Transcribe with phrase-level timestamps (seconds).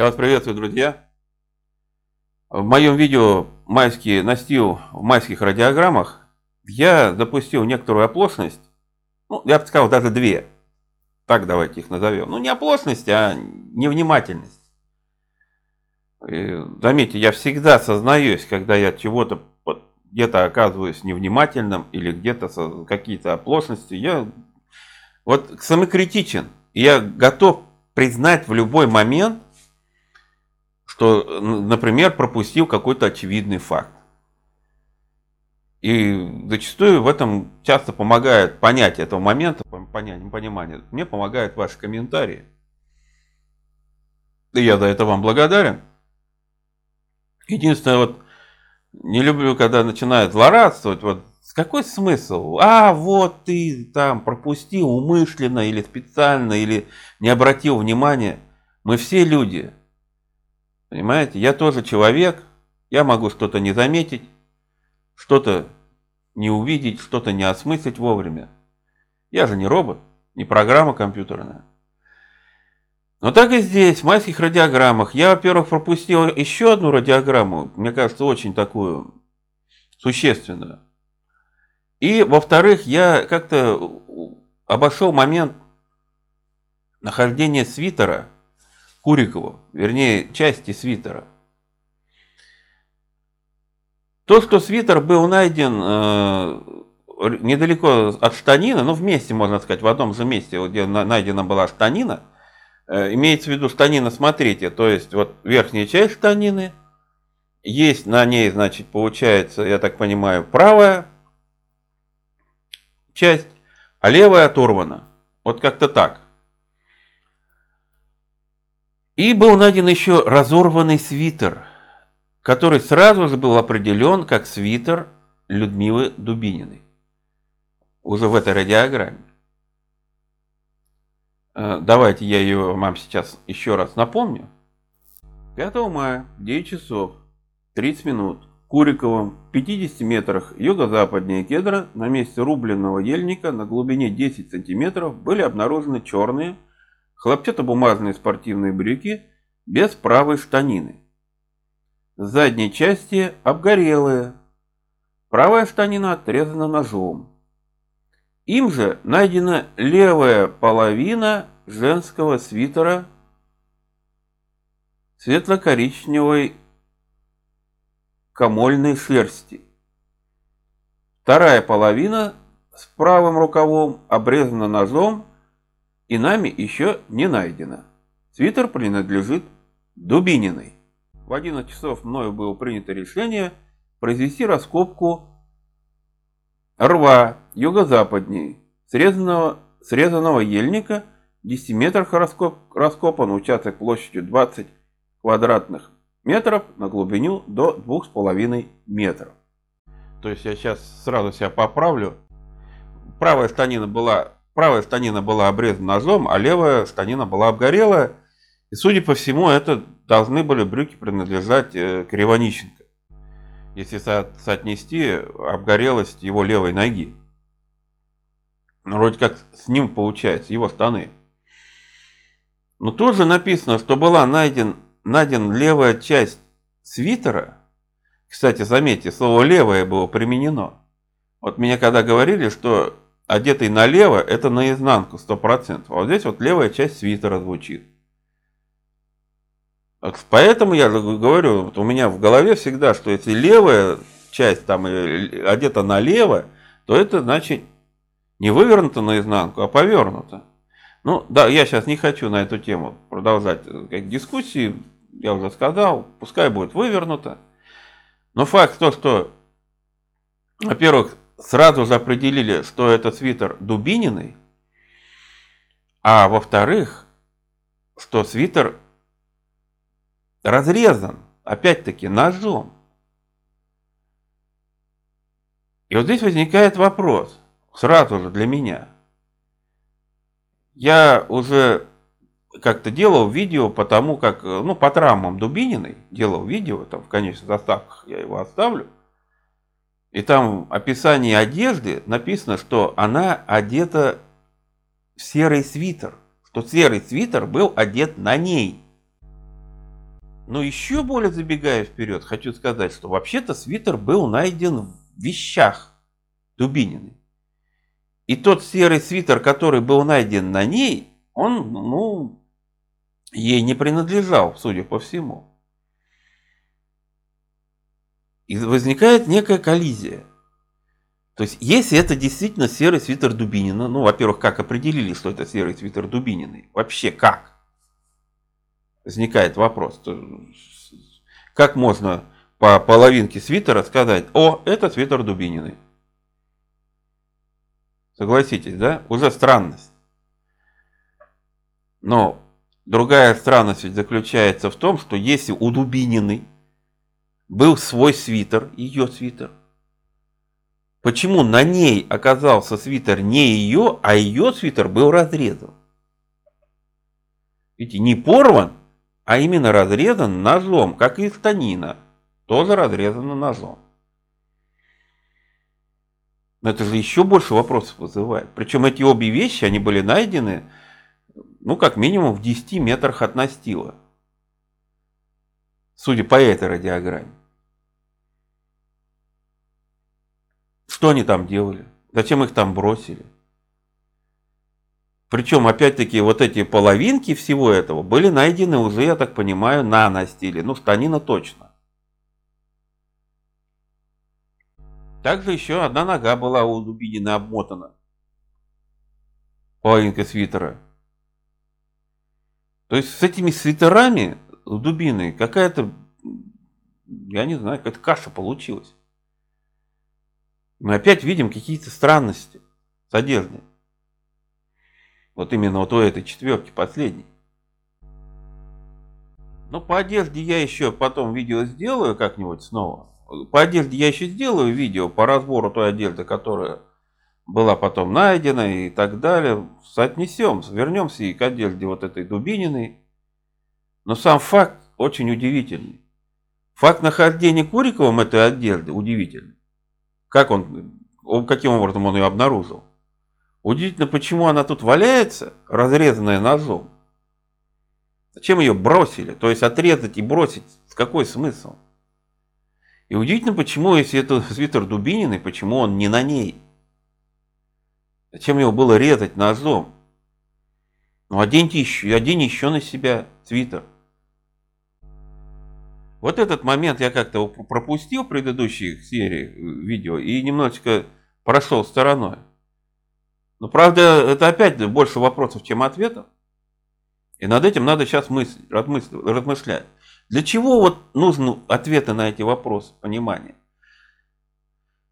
[0.00, 1.04] Я вас приветствую, друзья.
[2.48, 6.26] В моем видео «Майский настил в майских радиограммах»
[6.64, 8.62] я допустил некоторую оплошность,
[9.28, 10.46] ну, я бы сказал, даже две.
[11.26, 12.30] Так давайте их назовем.
[12.30, 14.62] Ну, не оплошность, а невнимательность.
[16.26, 19.42] И, заметьте, я всегда сознаюсь, когда я чего-то
[20.10, 23.92] где-то оказываюсь невнимательным или где-то какие-то оплошности.
[23.92, 24.26] Я
[25.26, 26.48] вот самокритичен.
[26.72, 29.42] Я готов признать в любой момент,
[30.90, 33.92] что, например, пропустил какой-то очевидный факт.
[35.82, 40.82] И зачастую в этом часто помогает понять этого момента, понять, понимание.
[40.90, 42.44] Мне помогают ваши комментарии.
[44.52, 45.80] И я за это вам благодарен.
[47.46, 48.18] Единственное, вот
[48.92, 51.04] не люблю, когда начинают злорадствовать.
[51.04, 51.24] Вот
[51.54, 52.58] какой смысл?
[52.60, 56.88] А, вот ты там пропустил умышленно или специально, или
[57.20, 58.40] не обратил внимания.
[58.82, 59.72] Мы все люди.
[60.90, 62.42] Понимаете, я тоже человек,
[62.90, 64.28] я могу что-то не заметить,
[65.14, 65.68] что-то
[66.34, 68.50] не увидеть, что-то не осмыслить вовремя.
[69.30, 69.98] Я же не робот,
[70.34, 71.64] не программа компьютерная.
[73.20, 75.14] Но так и здесь, в майских радиограммах.
[75.14, 79.14] Я, во-первых, пропустил еще одну радиограмму, мне кажется, очень такую
[79.96, 80.80] существенную.
[82.00, 84.02] И, во-вторых, я как-то
[84.66, 85.52] обошел момент
[87.00, 88.28] нахождения свитера–
[89.00, 91.24] Курикову, вернее, части свитера.
[94.26, 100.14] То, что свитер был найден э, недалеко от штанина, ну вместе, можно сказать, в одном
[100.14, 102.22] же месте, где найдена была штанина,
[102.86, 106.72] э, имеется в виду штанина, смотрите, то есть вот верхняя часть штанины,
[107.62, 111.06] есть на ней, значит, получается, я так понимаю, правая
[113.12, 113.48] часть,
[114.00, 115.04] а левая оторвана.
[115.44, 116.20] Вот как-то так.
[119.20, 121.66] И был найден еще разорванный свитер,
[122.40, 125.08] который сразу же был определен как свитер
[125.46, 126.80] Людмилы Дубининой.
[128.02, 129.20] Уже в этой радиограмме.
[131.54, 134.48] Э, давайте я ее вам сейчас еще раз напомню.
[135.56, 137.12] 5 мая, 9 часов,
[137.74, 138.38] 30 минут.
[138.68, 145.42] Куриковом, в 50 метрах юго-западнее кедра, на месте рубленного ельника на глубине 10 сантиметров были
[145.42, 146.56] обнаружены черные,
[147.20, 149.26] хлопчатобумажные спортивные брюки
[149.66, 151.04] без правой штанины.
[152.16, 154.32] С задней части обгорелые.
[155.28, 157.38] Правая штанина отрезана ножом.
[158.46, 163.06] Им же найдена левая половина женского свитера
[165.18, 166.56] светло-коричневой
[168.32, 169.60] комольной шерсти.
[171.22, 172.34] Вторая половина
[172.74, 175.26] с правым рукавом обрезана ножом
[176.10, 177.84] и нами еще не найдено.
[178.32, 179.44] Свитер принадлежит
[179.94, 180.72] Дубининой.
[181.12, 183.52] В 11 часов мною было принято решение
[184.00, 185.28] произвести раскопку
[186.78, 191.04] рва юго-западней, срезанного, срезанного ельника,
[191.44, 194.66] 10 метрах раскоп, раскопан участок площадью 20
[195.20, 195.92] квадратных
[196.24, 199.32] метров на глубину до 2,5 метров.
[200.22, 202.16] То есть я сейчас сразу себя поправлю.
[203.20, 208.12] Правая штанина была правая штанина была обрезана ножом, а левая штанина была обгорелая.
[208.70, 212.84] И, судя по всему, это должны были брюки принадлежать э, Кривонищенко,
[213.74, 217.14] если со соотнести обгорелость его левой ноги.
[218.84, 221.10] Ну, вроде как с ним получается, его штаны.
[222.78, 226.40] Но тут же написано, что была найден, найден левая часть
[226.82, 227.58] свитера.
[228.26, 230.80] Кстати, заметьте, слово «левое» было применено.
[231.40, 232.96] Вот меня когда говорили, что
[233.30, 235.84] одетый налево, это наизнанку 100%.
[235.88, 237.84] А вот здесь вот левая часть свитера звучит.
[240.30, 243.98] Поэтому я говорю, вот у меня в голове всегда, что если левая
[244.32, 246.46] часть там одета налево,
[246.86, 247.62] то это значит
[248.40, 250.42] не вывернуто наизнанку, а повернуто.
[251.04, 254.74] Ну да, я сейчас не хочу на эту тему продолжать э, как дискуссии,
[255.12, 257.38] я уже сказал, пускай будет вывернуто.
[258.34, 259.30] Но факт то, что,
[260.62, 264.36] во-первых, сразу же определили, что это свитер Дубининой,
[266.02, 267.06] а во-вторых,
[267.98, 268.78] что свитер
[270.42, 272.72] разрезан, опять-таки, ножом.
[275.88, 277.38] И вот здесь возникает вопрос,
[277.74, 278.88] сразу же для меня.
[280.74, 281.86] Я уже
[282.62, 287.46] как-то делал видео по тому, как, ну, по травмам Дубининой, делал видео, там в конечных
[287.46, 288.86] заставках я его оставлю–
[290.12, 294.18] и там в описании одежды написано, что она одета
[295.16, 296.14] в серый свитер.
[296.42, 298.82] Что серый свитер был одет на ней.
[300.48, 305.94] Но еще более забегая вперед, хочу сказать, что вообще-то свитер был найден в вещах
[306.56, 307.16] Дубининой.
[308.26, 312.44] И тот серый свитер, который был найден на ней, он, ну,
[313.32, 315.49] ей не принадлежал, судя по всему.
[318.50, 320.24] И возникает некая коллизия.
[321.36, 325.76] То есть, если это действительно серый свитер Дубинина, ну, во-первых, как определили, что это серый
[325.76, 326.68] свитер Дубининой?
[326.74, 327.56] Вообще как?
[329.04, 330.02] Возникает вопрос.
[331.54, 332.24] Как можно
[332.58, 335.76] по половинке свитера сказать, о, это свитер Дубининой?
[338.14, 339.04] Согласитесь, да?
[339.08, 339.92] Уже странность.
[342.00, 342.42] Но
[342.84, 346.48] другая странность заключается в том, что если у Дубинины
[347.50, 349.50] был свой свитер, ее свитер,
[351.02, 355.72] Почему на ней оказался свитер не ее, а ее свитер был разрезан?
[357.78, 358.74] Видите, не порван,
[359.24, 361.96] а именно разрезан ножом, как и станина,
[362.44, 363.78] тоже разрезана ножом.
[366.60, 368.50] Но это же еще больше вопросов вызывает.
[368.54, 370.70] Причем эти обе вещи, они были найдены,
[371.60, 373.94] ну, как минимум в 10 метрах от настила.
[375.94, 377.39] Судя по этой радиограмме.
[380.90, 381.86] Что они там делали?
[382.12, 383.24] Зачем их там бросили?
[385.28, 390.64] Причем, опять-таки, вот эти половинки всего этого были найдены уже, я так понимаю, на настиле.
[390.64, 391.72] Ну, станина точно.
[395.22, 397.94] Также еще одна нога была у Дубинина обмотана.
[399.82, 400.76] Половинка свитера.
[402.88, 405.92] То есть с этими свитерами у Дубины какая-то,
[407.06, 408.92] я не знаю, какая-то каша получилась
[410.80, 412.60] мы опять видим какие-то странности
[413.08, 413.60] с одеждой.
[415.34, 417.26] Вот именно вот у этой четверки последней.
[419.70, 423.10] Но по одежде я еще потом видео сделаю как-нибудь снова.
[423.52, 426.80] По одежде я еще сделаю видео по разбору той одежды, которая
[427.46, 429.68] была потом найдена и так далее.
[429.84, 432.98] Соотнесем, вернемся и к одежде вот этой Дубининой.
[434.04, 436.00] Но сам факт очень удивительный.
[436.74, 439.59] Факт нахождения Куриковым этой одежды удивительный.
[440.30, 440.92] Как он,
[441.22, 442.84] он, каким образом он ее обнаружил?
[443.62, 446.88] Удивительно, почему она тут валяется, разрезанная ножом.
[448.32, 449.32] Зачем ее бросили?
[449.32, 450.62] То есть отрезать и бросить,
[451.00, 451.76] какой смысл?
[453.08, 456.60] И удивительно, почему, если это свитер Дубининой, почему он не на ней?
[458.30, 459.94] Зачем его было резать ножом?
[461.30, 463.82] Ну, оденьте еще, одень еще на себя свитер.
[466.20, 471.06] Вот этот момент я как-то пропустил в предыдущих сериях э, видео и немножечко
[471.44, 472.36] прошел стороной.
[473.58, 476.26] Но правда, это опять больше вопросов, чем ответов.
[477.38, 479.86] И над этим надо сейчас мыслить, размышлять.
[480.28, 483.54] Для чего вот нужны ответы на эти вопросы, понимание?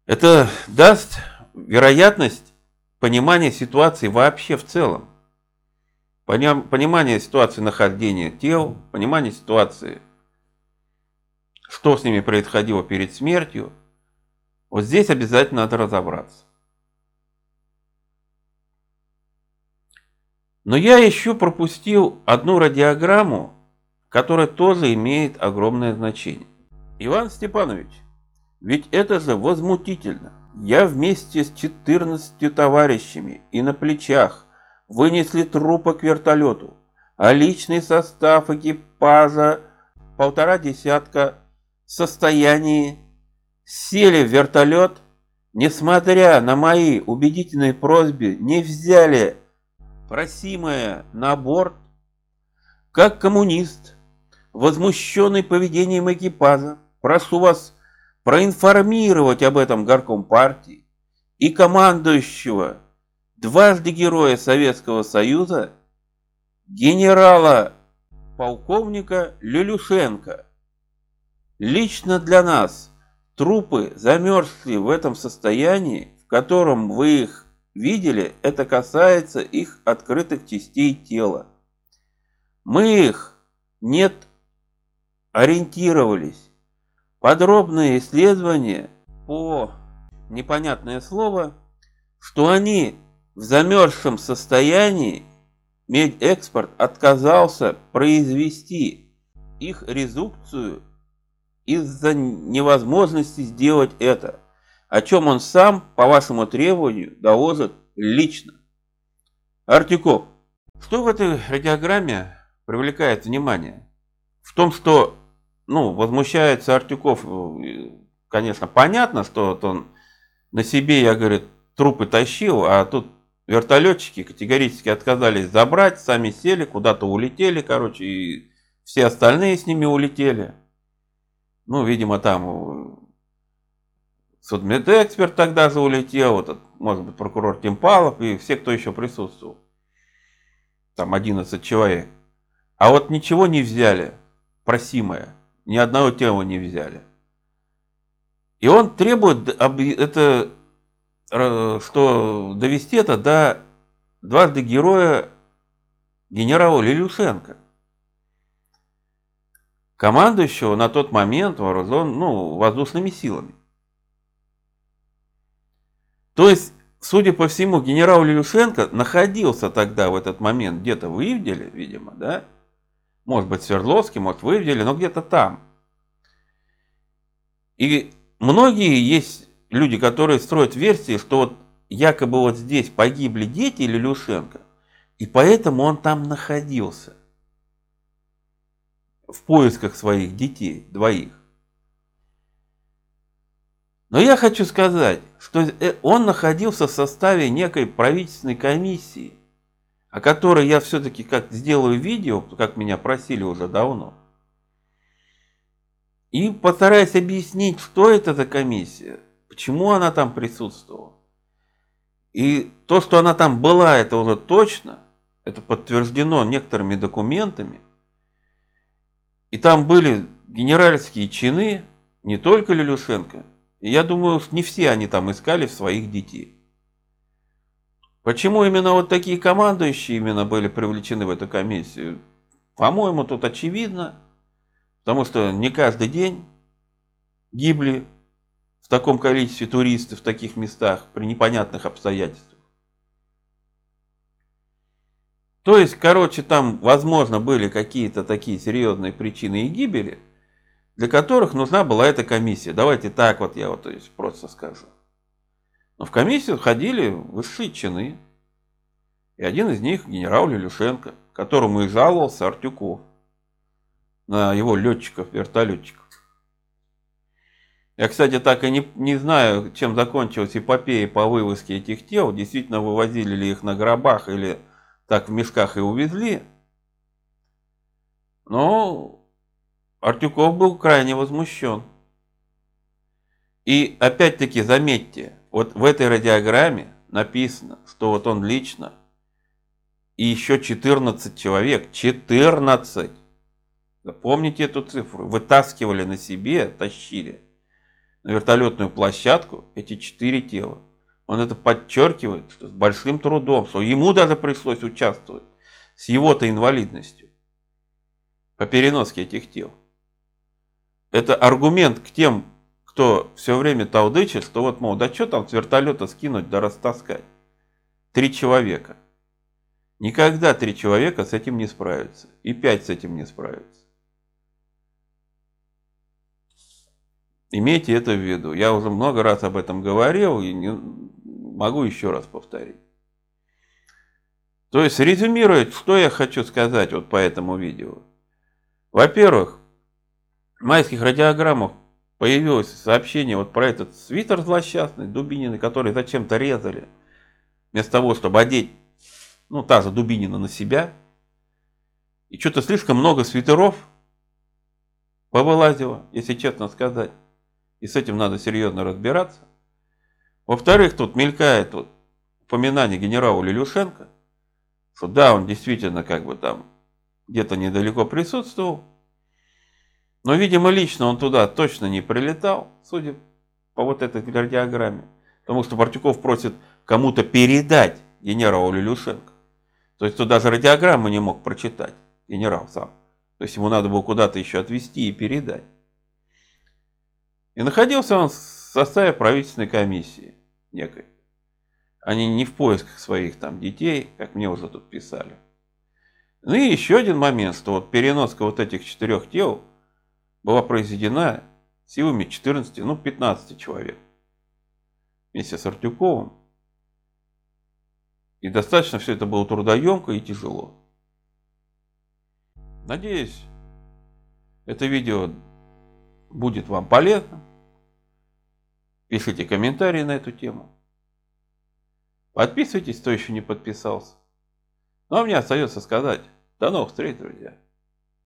[0.05, 1.19] Это даст
[1.53, 2.53] вероятность
[2.99, 5.09] понимания ситуации вообще в целом.
[6.25, 10.01] Понимание ситуации нахождения тел, понимание ситуации
[11.69, 13.71] что с ними происходило перед смертью,
[14.71, 16.45] вот здесь обязательно надо разобраться.
[20.63, 23.53] Но я еще пропустил одну радиограмму,
[24.09, 26.47] которая тоже имеет огромное значение.
[26.97, 27.91] Иван Степанович,
[28.59, 30.33] ведь это же возмутительно.
[30.55, 34.47] Я вместе с 14 товарищами и на плечах
[34.87, 36.75] вынесли трупа к вертолету,
[37.15, 39.61] а личный состав экипажа
[40.17, 41.38] полтора десятка
[41.89, 42.99] состоянии
[43.65, 45.01] сели в вертолет,
[45.53, 49.37] несмотря на мои убедительные просьбы, не взяли
[50.07, 51.73] просимое на борт,
[52.91, 53.95] как коммунист,
[54.53, 57.73] возмущенный поведением экипажа, прошу вас
[58.23, 60.85] проинформировать об этом горком партии
[61.39, 62.77] и командующего
[63.35, 65.71] дважды героя Советского Союза
[66.67, 67.73] генерала
[68.37, 70.45] полковника Люлюшенко–
[71.59, 72.89] Лично для нас
[73.35, 80.95] трупы замерзли в этом состоянии, в котором вы их видели, это касается их открытых частей
[80.95, 81.47] тела.
[82.63, 83.35] Мы их
[83.81, 84.13] нет
[85.33, 86.49] ориентировались.
[87.19, 88.89] Подробные исследования
[89.27, 89.71] по
[90.29, 91.55] непонятное слово,
[92.19, 92.95] что они
[93.35, 95.25] в замерзшем состоянии
[95.89, 99.13] медэкспорт отказался произвести
[99.59, 100.83] их резукцию
[101.69, 104.39] из-за невозможности сделать это,
[104.87, 108.53] о чем он сам, по вашему требованию, доложит лично.
[109.67, 110.23] Артиков.
[110.81, 112.35] Что в этой радиограмме
[112.65, 113.87] привлекает внимание?
[114.41, 115.15] В том, что
[115.67, 117.91] ну, возмущается Артюков, э,
[118.29, 119.89] конечно, понятно, что вот он
[120.51, 121.41] на себе, я, говорю,
[121.75, 123.05] трупы тащил, а тут
[123.45, 128.51] вертолетчики категорически отказались забрать, сами сели, куда-то улетели, короче, и
[128.83, 130.55] все остальные с ними улетели.
[131.69, 133.07] Ну, видимо, там
[134.41, 139.55] судмедэксперт тогда же улетел, вот, может быть, прокурор Тимпалов и все, кто еще присутствовал.
[140.95, 142.07] Там 11 человек.
[142.77, 144.15] А вот ничего не взяли,
[144.65, 145.35] просимое.
[145.65, 147.03] Ни одного тела не взяли.
[148.59, 150.49] И он требует это,
[151.29, 153.61] что довести это до
[154.23, 155.29] дважды героя
[156.31, 157.57] генерала Лилюшенко,
[159.99, 163.53] командующего на тот момент вооружен, ну, воздушными силами.
[166.35, 171.69] То есть, судя по всему, генерал Лилюшенко находился тогда в этот момент где-то в Ивделе,
[171.73, 172.45] видимо, да?
[173.25, 175.59] Может быть, в Свердловске, может, в Ивделе, но где-то там.
[177.75, 181.57] И многие есть люди, которые строят версии, что вот
[181.89, 184.61] якобы вот здесь погибли дети Лилюшенко,
[185.17, 187.17] и поэтому он там находился
[189.31, 191.29] в поисках своих детей, двоих.
[194.09, 199.33] Но я хочу сказать, что э, он находился в составе некой правительственной комиссии,
[200.09, 204.15] о которой я все-таки как сделаю видео, как меня просили уже давно.
[206.31, 211.13] И постараюсь объяснить, что это за комиссия, почему она там присутствовала.
[212.33, 214.99] И то, что она там была, это уже точно,
[215.43, 217.81] это подтверждено некоторыми документами.
[219.51, 221.83] И там были генеральские чины,
[222.23, 223.45] не только Лилюшенко,
[223.79, 226.55] и я думаю, не все они там искали своих детей.
[228.23, 232.19] Почему именно вот такие командующие именно были привлечены в эту комиссию?
[232.75, 234.21] По-моему, тут очевидно,
[235.03, 236.45] потому что не каждый день
[237.51, 238.05] гибли
[238.81, 242.48] в таком количестве туристов в таких местах при непонятных обстоятельствах.
[245.63, 250.19] То есть, короче, там, возможно, были какие-то такие серьезные причины и гибели–
[250.99, 252.73] для которых нужна была эта комиссия.
[252.73, 254.85] Давайте так вот я вот то есть, просто скажу.
[255.97, 258.17] Но в комиссию ходили высшие чины.
[259.37, 262.99] И один из них генерал Лилюшенко, которому и жаловался Артюков
[264.27, 266.05] на его летчиков-вертолетчиков.
[267.95, 272.33] Я, кстати, так и не, не знаю, чем закончилась эпопея по вывозке этих тел.
[272.33, 274.59] Действительно, вывозили ли их на гробах или
[275.09, 276.43] так в мешках и увезли.
[278.45, 279.25] Но
[279.99, 281.83] Артюков был крайне возмущен.
[283.65, 288.93] И опять-таки заметьте, вот в этой радиограмме написано, что вот он лично
[290.15, 293.11] и еще 14 человек, 14,
[294.03, 297.41] запомните эту цифру, вытаскивали на себе, тащили
[298.23, 300.83] на вертолетную площадку эти четыре тела.
[301.29, 305.43] Он это подчеркивает с большим трудом, что ему даже пришлось участвовать
[305.95, 307.29] с его-то инвалидностью
[308.57, 309.71] по переноске этих тел
[311.11, 312.45] это аргумент к тем,
[312.85, 317.23] кто все время толдычит, что вот, мол, да что там с вертолета скинуть да растаскать.
[318.11, 318.97] Три человека.
[319.99, 322.27] Никогда три человека с этим не справятся.
[322.43, 323.85] И пять с этим не справятся.
[327.51, 328.53] Имейте это в виду.
[328.53, 330.71] Я уже много раз об этом говорил и не,
[331.59, 332.77] могу еще раз повторить.
[334.71, 337.97] То есть, резюмируя, что я хочу сказать вот по этому видео.
[338.93, 339.59] Во-первых,
[340.61, 341.73] майских радиограммах
[342.17, 346.87] появилось сообщение вот про этот свитер злосчастный, Дубинины, который зачем-то резали,
[347.73, 348.71] вместо того, чтобы одеть,
[349.49, 350.93] ну, та же Дубинина на себя.
[352.29, 353.75] И что-то слишком много свитеров
[355.29, 357.11] повылазило, если честно сказать.
[357.81, 359.48] И с этим надо серьезно разбираться.
[360.49, 361.87] Во-вторых, тут мелькает вот
[362.41, 364.07] упоминание генерала Лилюшенко,
[364.95, 366.65] что да, он действительно как бы там
[367.27, 368.83] где-то недалеко присутствовал,
[370.23, 373.13] но, видимо, лично он туда точно не прилетал, судя
[373.75, 375.03] по вот этой радиограмме.
[375.41, 379.31] Потому что Бартюков просит кому-то передать генералу Лилюшенко.
[379.99, 381.93] То есть, туда даже радиограммы не мог прочитать,
[382.27, 382.89] генерал сам.
[383.37, 385.63] То есть, ему надо было куда-то еще отвезти и передать.
[387.53, 390.38] И находился он в составе правительственной комиссии
[390.71, 391.05] некой.
[392.01, 395.35] Они не в поисках своих там детей, как мне уже тут писали.
[396.41, 399.61] Ну и еще один момент, что вот переноска вот этих четырех тел
[400.43, 401.43] была произведена
[401.85, 403.97] силами 14, ну 15 человек
[405.33, 406.33] вместе с Артюковым.
[408.41, 410.75] И достаточно все это было трудоемко и тяжело.
[412.85, 413.43] Надеюсь,
[414.65, 415.29] это видео
[416.29, 417.48] будет вам полезным.
[419.09, 420.71] Пишите комментарии на эту тему.
[422.33, 424.13] Подписывайтесь, кто еще не подписался.
[425.09, 426.21] Ну а мне остается сказать,
[426.59, 427.57] до новых встреч, друзья.